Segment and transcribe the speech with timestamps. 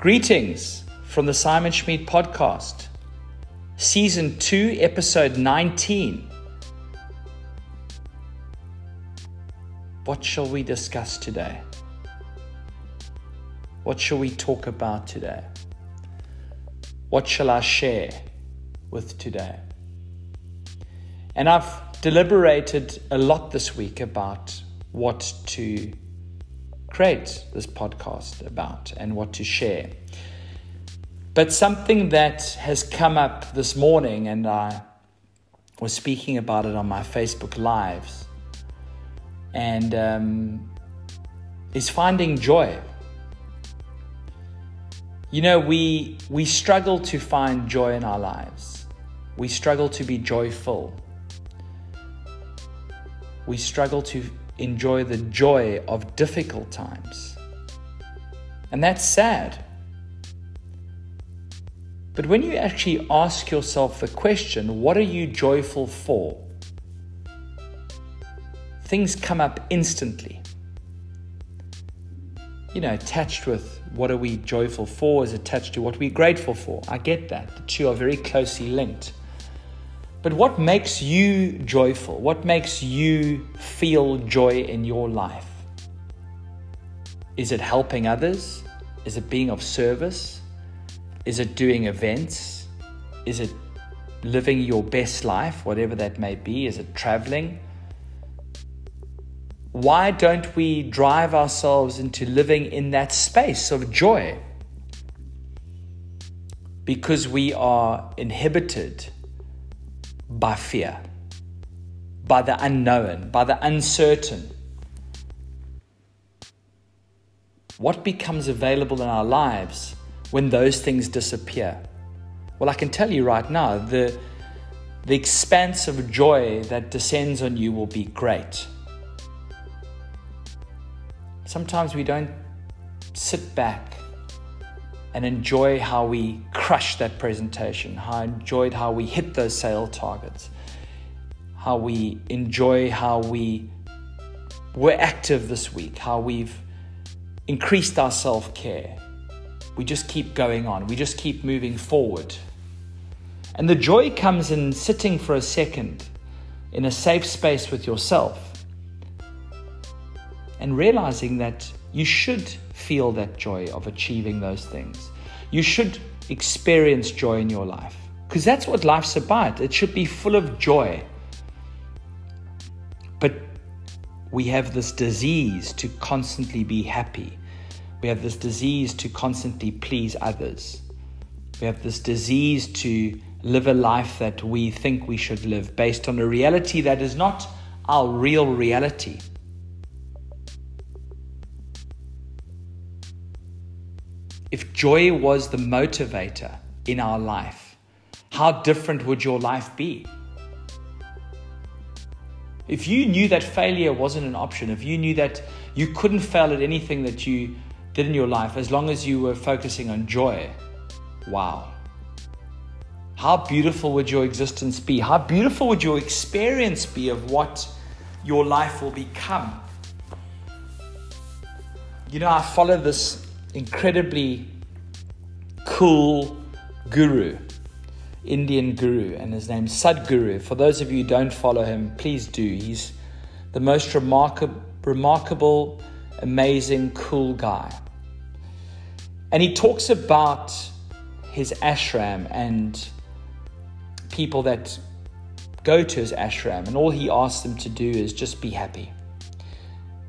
[0.00, 2.86] Greetings from the Simon Schmid podcast,
[3.76, 6.30] season 2, episode 19.
[10.04, 11.60] What shall we discuss today?
[13.82, 15.42] What shall we talk about today?
[17.08, 18.10] What shall I share
[18.92, 19.58] with today?
[21.34, 24.62] And I've deliberated a lot this week about
[24.92, 25.92] what to
[26.90, 29.90] create this podcast about and what to share.
[31.34, 34.82] But something that has come up this morning, and I
[35.80, 38.26] was speaking about it on my Facebook Lives,
[39.54, 40.70] and um,
[41.74, 42.78] is finding joy.
[45.30, 48.86] You know, we, we struggle to find joy in our lives.
[49.36, 50.98] We struggle to be joyful.
[53.46, 54.24] We struggle to
[54.58, 57.36] enjoy the joy of difficult times.
[58.70, 59.64] And that's sad.
[62.14, 66.36] But when you actually ask yourself the question, what are you joyful for?
[68.84, 70.42] Things come up instantly.
[72.74, 76.54] You know, attached with what are we joyful for is attached to what we're grateful
[76.54, 76.82] for.
[76.88, 77.54] I get that.
[77.54, 79.12] The two are very closely linked.
[80.28, 82.20] But what makes you joyful?
[82.20, 85.48] What makes you feel joy in your life?
[87.38, 88.62] Is it helping others?
[89.06, 90.42] Is it being of service?
[91.24, 92.66] Is it doing events?
[93.24, 93.50] Is it
[94.22, 96.66] living your best life, whatever that may be?
[96.66, 97.58] Is it traveling?
[99.72, 104.38] Why don't we drive ourselves into living in that space of joy?
[106.84, 109.08] Because we are inhibited
[110.28, 111.00] by fear,
[112.26, 114.50] by the unknown, by the uncertain.
[117.78, 119.94] What becomes available in our lives
[120.30, 121.80] when those things disappear?
[122.58, 124.18] Well, I can tell you right now, the,
[125.06, 128.66] the expanse of joy that descends on you will be great.
[131.46, 132.30] Sometimes we don't
[133.14, 133.94] sit back
[135.18, 139.88] and enjoy how we crushed that presentation, how I enjoyed how we hit those sale
[139.88, 140.48] targets,
[141.56, 143.68] how we enjoy how we
[144.76, 146.56] were active this week, how we've
[147.48, 148.96] increased our self care.
[149.74, 152.32] We just keep going on, we just keep moving forward.
[153.56, 156.04] And the joy comes in sitting for a second
[156.70, 158.64] in a safe space with yourself
[160.60, 165.07] and realizing that you should feel that joy of achieving those things.
[165.50, 165.98] You should
[166.28, 167.96] experience joy in your life
[168.28, 169.60] because that's what life's about.
[169.60, 171.02] It should be full of joy.
[173.18, 173.34] But
[174.30, 177.38] we have this disease to constantly be happy.
[178.02, 180.82] We have this disease to constantly please others.
[181.60, 186.08] We have this disease to live a life that we think we should live based
[186.08, 187.48] on a reality that is not
[187.88, 189.18] our real reality.
[194.50, 197.76] If joy was the motivator in our life,
[198.32, 200.06] how different would your life be?
[202.66, 205.42] If you knew that failure wasn't an option, if you knew that
[205.74, 207.56] you couldn't fail at anything that you
[207.92, 210.50] did in your life as long as you were focusing on joy,
[211.28, 211.70] wow.
[213.16, 214.98] How beautiful would your existence be?
[214.98, 217.68] How beautiful would your experience be of what
[218.24, 219.60] your life will become?
[222.10, 224.46] You know, I follow this incredibly
[225.66, 226.36] cool
[226.90, 227.36] guru,
[228.24, 230.40] Indian guru, and his name's Sadhguru.
[230.40, 232.42] For those of you who don't follow him, please do.
[232.42, 232.92] He's
[233.52, 235.80] the most remarkable, remarkable,
[236.20, 237.72] amazing, cool guy.
[239.32, 240.52] And he talks about
[241.32, 242.88] his ashram and
[244.10, 244.78] people that
[245.64, 248.90] go to his ashram, and all he asks them to do is just be happy.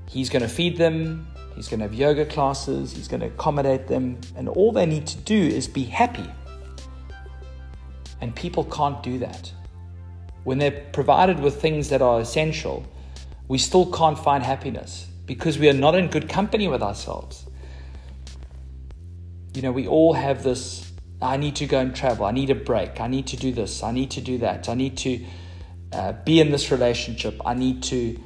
[0.07, 3.88] He's going to feed them, He's going to have yoga classes, he's going to accommodate
[3.88, 6.30] them, and all they need to do is be happy.
[8.22, 9.51] And people can't do that.
[10.44, 12.86] When they're provided with things that are essential,
[13.48, 17.46] we still can't find happiness because we are not in good company with ourselves.
[19.54, 20.90] You know, we all have this
[21.22, 23.84] I need to go and travel, I need a break, I need to do this,
[23.84, 25.25] I need to do that, I need to
[25.92, 28.18] uh, be in this relationship, I need to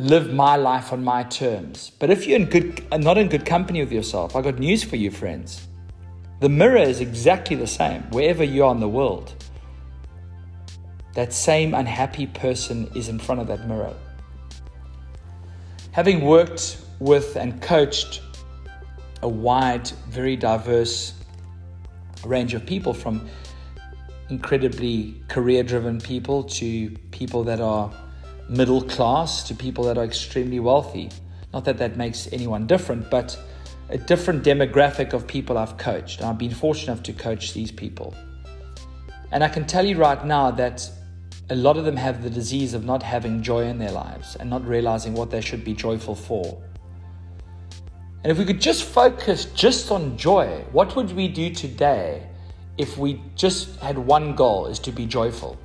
[0.00, 1.92] live my life on my terms.
[1.98, 4.96] But if you're in good, not in good company with yourself, I got news for
[4.96, 5.68] you, friends.
[6.40, 9.34] The mirror is exactly the same wherever you are in the world.
[11.14, 13.94] That same unhappy person is in front of that mirror.
[15.92, 18.22] Having worked with and coached
[19.22, 21.12] a wide, very diverse
[22.24, 23.28] range of people from
[24.30, 27.92] incredibly career driven people to people that are
[28.50, 31.08] middle class to people that are extremely wealthy.
[31.52, 33.38] Not that that makes anyone different, but
[33.90, 36.20] a different demographic of people I've coached.
[36.20, 38.12] I've been fortunate enough to coach these people.
[39.30, 40.90] And I can tell you right now that
[41.48, 44.50] a lot of them have the disease of not having joy in their lives and
[44.50, 46.60] not realizing what they should be joyful for.
[48.24, 52.26] And if we could just focus just on joy, what would we do today
[52.78, 55.56] if we just had one goal is to be joyful?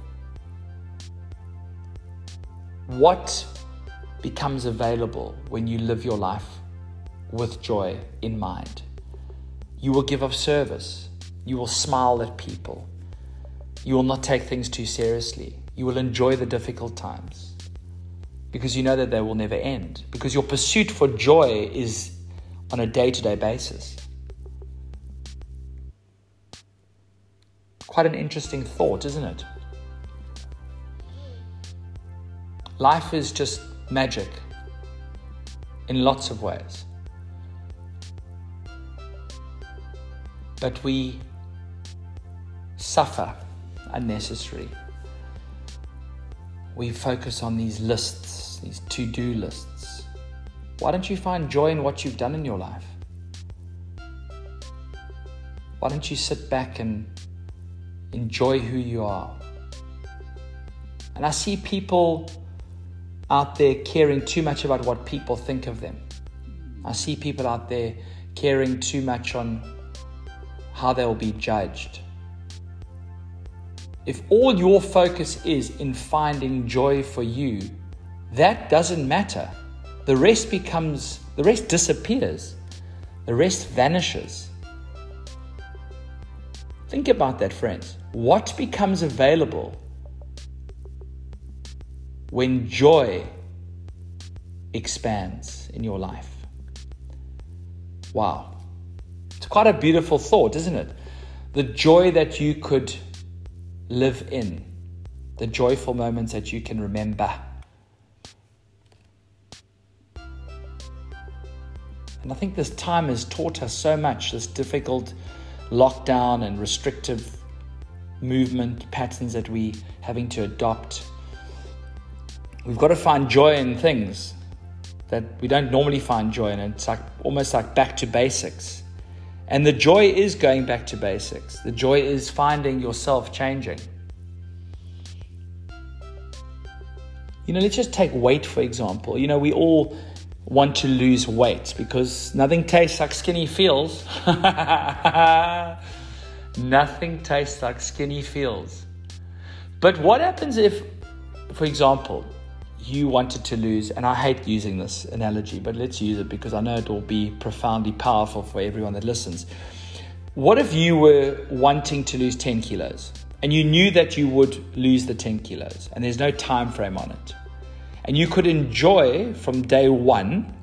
[2.88, 3.46] What
[4.22, 6.46] becomes available when you live your life
[7.32, 8.84] with joy in mind?
[9.80, 11.10] You will give of service.
[11.46, 12.88] You will smile at people.
[13.84, 15.60] You will not take things too seriously.
[15.76, 17.56] You will enjoy the difficult times
[18.52, 20.04] because you know that they will never end.
[20.12, 22.12] Because your pursuit for joy is
[22.72, 23.98] on a day to day basis.
[27.88, 29.44] Quite an interesting thought, isn't it?
[32.78, 34.28] Life is just magic
[35.88, 36.84] in lots of ways.
[40.60, 41.20] But we
[42.76, 43.34] suffer
[43.92, 44.70] unnecessarily.
[46.76, 50.04] We focus on these lists, these to do lists.
[50.80, 52.86] Why don't you find joy in what you've done in your life?
[55.80, 57.08] Why don't you sit back and
[58.12, 59.34] enjoy who you are?
[61.16, 62.30] And I see people
[63.30, 66.02] out there caring too much about what people think of them.
[66.84, 67.96] I see people out there
[68.36, 69.64] caring too much on
[70.74, 72.02] how they'll be judged.
[74.06, 77.62] If all your focus is in finding joy for you,
[78.34, 79.50] that doesn't matter.
[80.06, 82.56] The rest becomes, the rest disappears,
[83.26, 84.50] the rest vanishes.
[86.88, 87.98] Think about that, friends.
[88.12, 89.76] What becomes available
[92.36, 93.24] when joy
[94.74, 96.30] expands in your life?
[98.14, 98.58] Wow.
[99.38, 100.90] It's quite a beautiful thought, isn't it?
[101.54, 102.94] The joy that you could
[103.88, 104.66] live in,
[105.38, 107.34] the joyful moments that you can remember.
[110.18, 110.26] And
[112.30, 115.14] I think this time has taught us so much, this difficult
[115.70, 117.38] lockdown and restrictive
[118.20, 121.06] movement patterns that we having to adopt.
[122.66, 124.34] We've got to find joy in things
[125.10, 126.60] that we don't normally find joy in.
[126.60, 128.82] It's like almost like back to basics.
[129.50, 131.60] And the joy is going back to basics.
[131.60, 133.78] The joy is finding yourself changing.
[137.46, 139.16] You know, let's just take weight for example.
[139.16, 139.96] You know, we all
[140.46, 144.04] want to lose weight because nothing tastes like skinny feels.
[146.58, 148.88] nothing tastes like skinny feels.
[149.82, 150.82] But what happens if,
[151.54, 152.26] for example,
[152.86, 156.54] you wanted to lose, and I hate using this analogy, but let's use it because
[156.54, 159.46] I know it will be profoundly powerful for everyone that listens.
[160.36, 163.12] What if you were wanting to lose 10 kilos
[163.42, 166.98] and you knew that you would lose the 10 kilos and there's no time frame
[166.98, 167.36] on it?
[168.04, 170.54] And you could enjoy from day one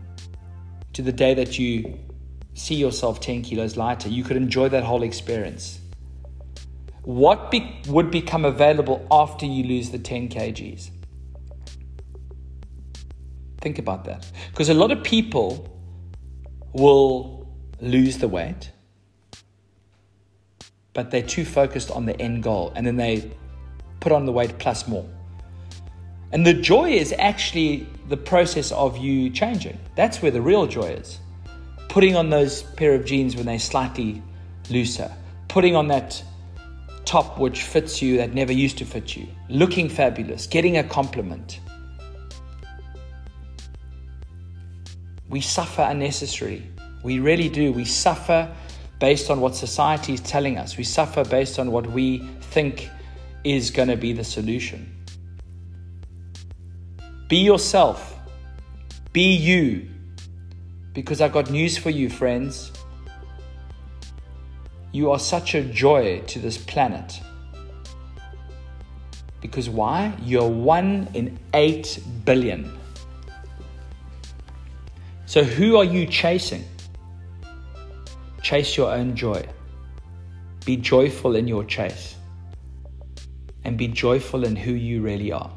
[0.92, 1.98] to the day that you
[2.54, 5.80] see yourself 10 kilos lighter, you could enjoy that whole experience.
[7.02, 10.90] What be- would become available after you lose the 10 kgs?
[13.62, 14.30] Think about that.
[14.50, 15.68] Because a lot of people
[16.72, 17.48] will
[17.80, 18.70] lose the weight,
[20.92, 23.30] but they're too focused on the end goal and then they
[24.00, 25.08] put on the weight plus more.
[26.32, 29.78] And the joy is actually the process of you changing.
[29.94, 31.20] That's where the real joy is.
[31.88, 34.22] Putting on those pair of jeans when they're slightly
[34.70, 35.14] looser,
[35.48, 36.22] putting on that
[37.04, 41.60] top which fits you that never used to fit you, looking fabulous, getting a compliment.
[45.32, 46.62] We suffer unnecessarily.
[47.02, 47.72] We really do.
[47.72, 48.54] We suffer
[49.00, 50.76] based on what society is telling us.
[50.76, 52.18] We suffer based on what we
[52.52, 52.90] think
[53.42, 54.94] is going to be the solution.
[57.28, 58.14] Be yourself.
[59.14, 59.88] Be you.
[60.92, 62.70] Because I've got news for you, friends.
[64.92, 67.22] You are such a joy to this planet.
[69.40, 70.12] Because why?
[70.22, 72.81] You're one in eight billion.
[75.32, 76.62] So, who are you chasing?
[78.42, 79.42] Chase your own joy.
[80.66, 82.16] Be joyful in your chase.
[83.64, 85.50] And be joyful in who you really are.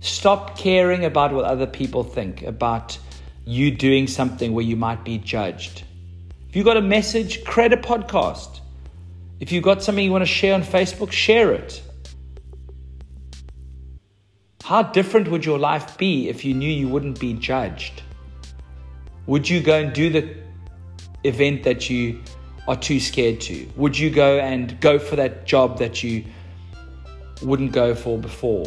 [0.00, 2.98] Stop caring about what other people think, about
[3.44, 5.84] you doing something where you might be judged.
[6.48, 8.60] If you've got a message, create a podcast.
[9.38, 11.82] If you've got something you want to share on Facebook, share it.
[14.64, 18.04] How different would your life be if you knew you wouldn't be judged?
[19.28, 20.34] Would you go and do the
[21.22, 22.22] event that you
[22.66, 23.68] are too scared to?
[23.76, 26.24] Would you go and go for that job that you
[27.42, 28.64] wouldn't go for before?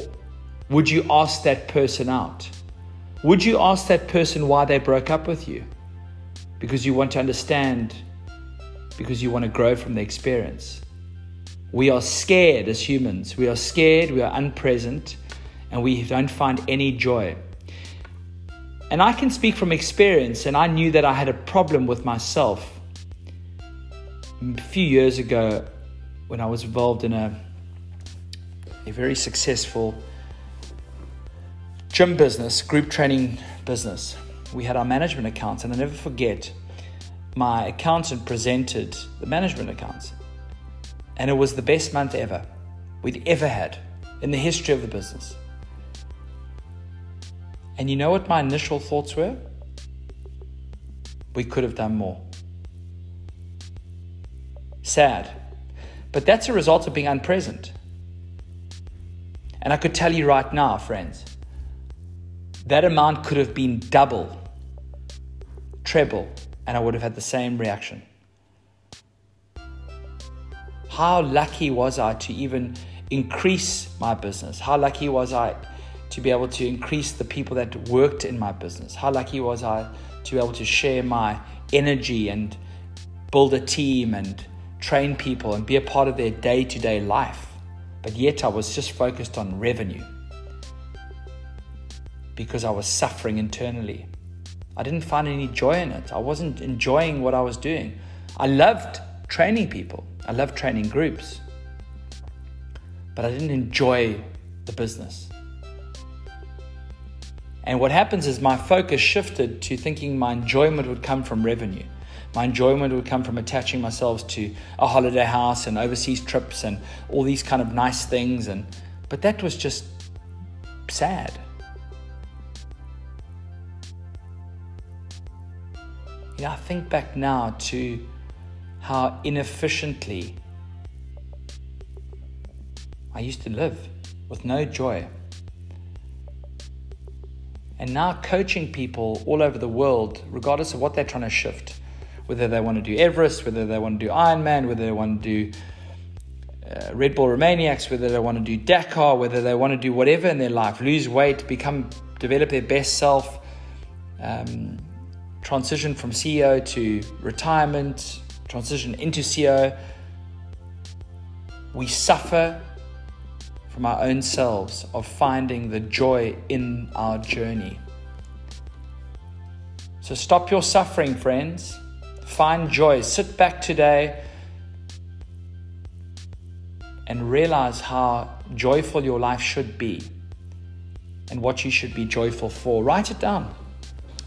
[0.70, 2.48] Would you ask that person out?
[3.24, 5.64] Would you ask that person why they broke up with you?
[6.60, 7.96] Because you want to understand,
[9.00, 10.84] because you want to grow from the experience.
[11.72, 13.36] We are scared as humans.
[13.36, 15.16] We are scared, we are unpresent,
[15.72, 17.36] and we don't find any joy.
[18.92, 22.04] And I can speak from experience, and I knew that I had a problem with
[22.04, 22.78] myself.
[24.42, 25.66] A few years ago,
[26.28, 27.34] when I was involved in a,
[28.86, 29.96] a very successful
[31.88, 34.18] gym business, group training business,
[34.54, 36.52] we had our management accounts, and I never forget
[37.38, 40.12] my accountant presented the management accounts,
[41.16, 42.46] and it was the best month ever
[43.04, 43.78] we'd ever had
[44.22, 45.34] in the history of the business.
[47.82, 49.36] And you know what my initial thoughts were?
[51.34, 52.22] We could have done more.
[54.84, 55.32] Sad.
[56.12, 57.72] But that's a result of being unpresent.
[59.64, 61.26] And I could tell you right now, friends,
[62.68, 64.40] that amount could have been double,
[65.84, 66.30] treble,
[66.68, 68.04] and I would have had the same reaction.
[70.88, 72.76] How lucky was I to even
[73.10, 74.60] increase my business?
[74.60, 75.56] How lucky was I
[76.12, 78.94] to be able to increase the people that worked in my business?
[78.94, 79.90] How lucky was I
[80.24, 81.40] to be able to share my
[81.74, 82.56] energy and
[83.32, 84.46] build a team and
[84.80, 87.48] train people and be a part of their day to day life?
[88.02, 90.04] But yet I was just focused on revenue
[92.36, 94.08] because I was suffering internally.
[94.76, 96.12] I didn't find any joy in it.
[96.12, 98.00] I wasn't enjoying what I was doing.
[98.38, 101.40] I loved training people, I loved training groups,
[103.16, 104.20] but I didn't enjoy
[104.66, 105.30] the business.
[107.64, 111.84] And what happens is my focus shifted to thinking my enjoyment would come from revenue.
[112.34, 116.80] My enjoyment would come from attaching myself to a holiday house and overseas trips and
[117.10, 118.66] all these kind of nice things and
[119.10, 119.84] but that was just
[120.90, 121.38] sad.
[126.38, 128.08] Yeah, I think back now to
[128.80, 130.36] how inefficiently
[133.14, 133.78] I used to live
[134.30, 135.08] with no joy.
[137.82, 141.80] And now coaching people all over the world, regardless of what they're trying to shift,
[142.28, 145.24] whether they want to do Everest, whether they want to do Ironman, whether they want
[145.24, 145.58] to do
[146.70, 149.92] uh, Red Bull Romaniacs, whether they want to do Dakar, whether they want to do
[149.92, 153.40] whatever in their life, lose weight, become, develop their best self,
[154.22, 154.78] um,
[155.42, 159.76] transition from CEO to retirement, transition into CEO.
[161.74, 162.62] We suffer
[163.72, 167.80] from our own selves of finding the joy in our journey.
[170.02, 171.80] So stop your suffering, friends.
[172.26, 173.02] Find joy.
[173.02, 174.24] Sit back today
[177.08, 180.04] and realize how joyful your life should be
[181.30, 182.84] and what you should be joyful for.
[182.84, 183.54] Write it down.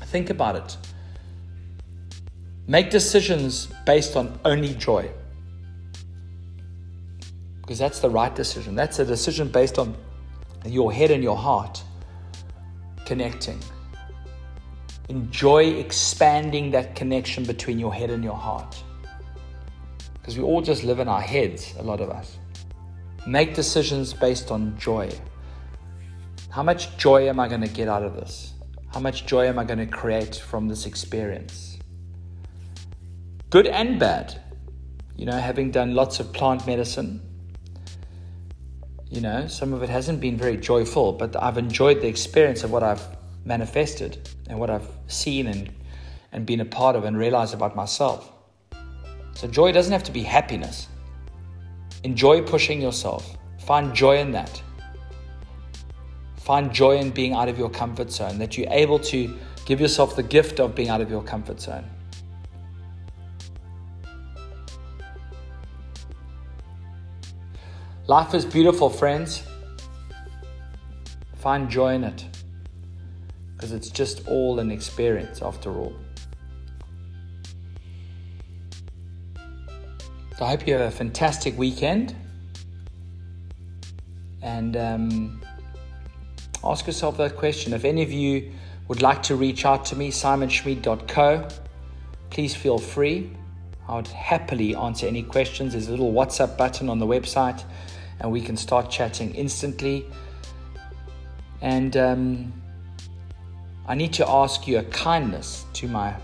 [0.06, 0.76] Think about it.
[2.66, 5.10] Make decisions based on only joy
[7.64, 8.74] because that's the right decision.
[8.74, 9.96] That's a decision based on
[10.66, 11.82] your head and your heart
[13.06, 13.58] connecting.
[15.08, 18.82] Enjoy expanding that connection between your head and your heart.
[20.12, 22.36] Because we all just live in our heads, a lot of us.
[23.26, 25.10] Make decisions based on joy.
[26.50, 28.52] How much joy am I going to get out of this?
[28.92, 31.78] How much joy am I going to create from this experience?
[33.48, 34.38] Good and bad.
[35.16, 37.22] You know, having done lots of plant medicine,
[39.14, 42.72] you know, some of it hasn't been very joyful, but I've enjoyed the experience of
[42.72, 43.06] what I've
[43.44, 45.72] manifested and what I've seen and,
[46.32, 48.32] and been a part of and realized about myself.
[49.34, 50.88] So, joy doesn't have to be happiness.
[52.02, 54.62] Enjoy pushing yourself, find joy in that.
[56.36, 59.32] Find joy in being out of your comfort zone, that you're able to
[59.64, 61.84] give yourself the gift of being out of your comfort zone.
[68.06, 69.42] Life is beautiful, friends.
[71.36, 72.26] Find joy in it
[73.56, 75.94] because it's just all an experience after all.
[80.36, 82.14] So I hope you have a fantastic weekend
[84.42, 85.40] and um,
[86.62, 87.72] ask yourself that question.
[87.72, 88.52] If any of you
[88.88, 91.48] would like to reach out to me, simonschmid.co,
[92.28, 93.30] please feel free.
[93.88, 95.72] I would happily answer any questions.
[95.72, 97.64] There's a little WhatsApp button on the website,
[98.20, 100.06] and we can start chatting instantly.
[101.60, 102.52] And um,
[103.86, 106.14] I need to ask you a kindness to my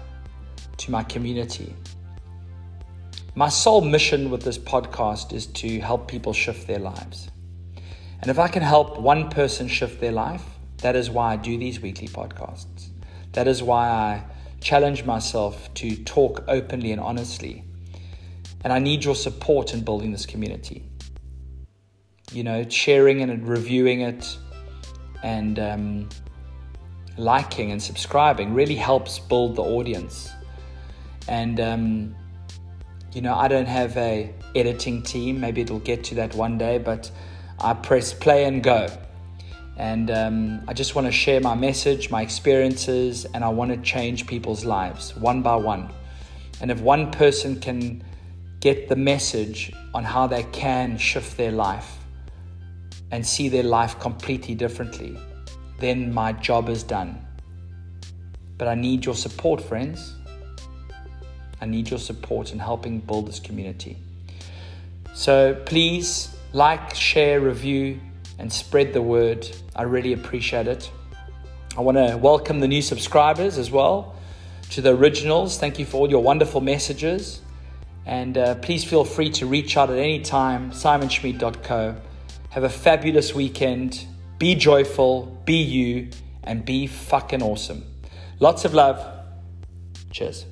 [0.79, 1.75] to my community.
[3.35, 7.31] My sole mission with this podcast is to help people shift their lives.
[8.21, 10.43] And if I can help one person shift their life,
[10.79, 12.89] that is why I do these weekly podcasts.
[13.33, 14.25] That is why I
[14.61, 17.65] challenge myself to talk openly and honestly.
[18.65, 20.90] And I need your support in building this community.
[22.33, 24.39] You know, sharing and reviewing it
[25.23, 26.09] and um,
[27.17, 30.31] liking and subscribing really helps build the audience.
[31.29, 32.15] And, um,
[33.13, 35.41] you know, I don't have a editing team.
[35.41, 37.11] Maybe it'll get to that one day, but
[37.61, 38.89] I press play and go.
[39.77, 43.79] And um, I just want to share my message, my experiences, and I want to
[43.79, 45.91] change people's lives one by one.
[46.61, 48.05] And if one person can
[48.61, 52.00] get the message on how they can shift their life
[53.11, 55.19] and see their life completely differently,
[55.79, 57.27] then my job is done.
[58.59, 60.15] But I need your support, friends.
[61.61, 63.97] I need your support in helping build this community.
[65.15, 68.01] So please like, share, review,
[68.39, 69.49] and spread the word.
[69.77, 70.91] I really appreciate it.
[71.77, 74.17] I want to welcome the new subscribers as well
[74.71, 75.59] to the originals.
[75.59, 77.43] Thank you for all your wonderful messages.
[78.07, 81.97] And uh, please feel free to reach out at any time, simonschmid.co.
[82.51, 84.07] Have a fabulous weekend.
[84.39, 86.09] Be joyful, be you,
[86.43, 87.85] and be fucking awesome.
[88.41, 89.07] Lots of love.
[90.11, 90.47] Cheers.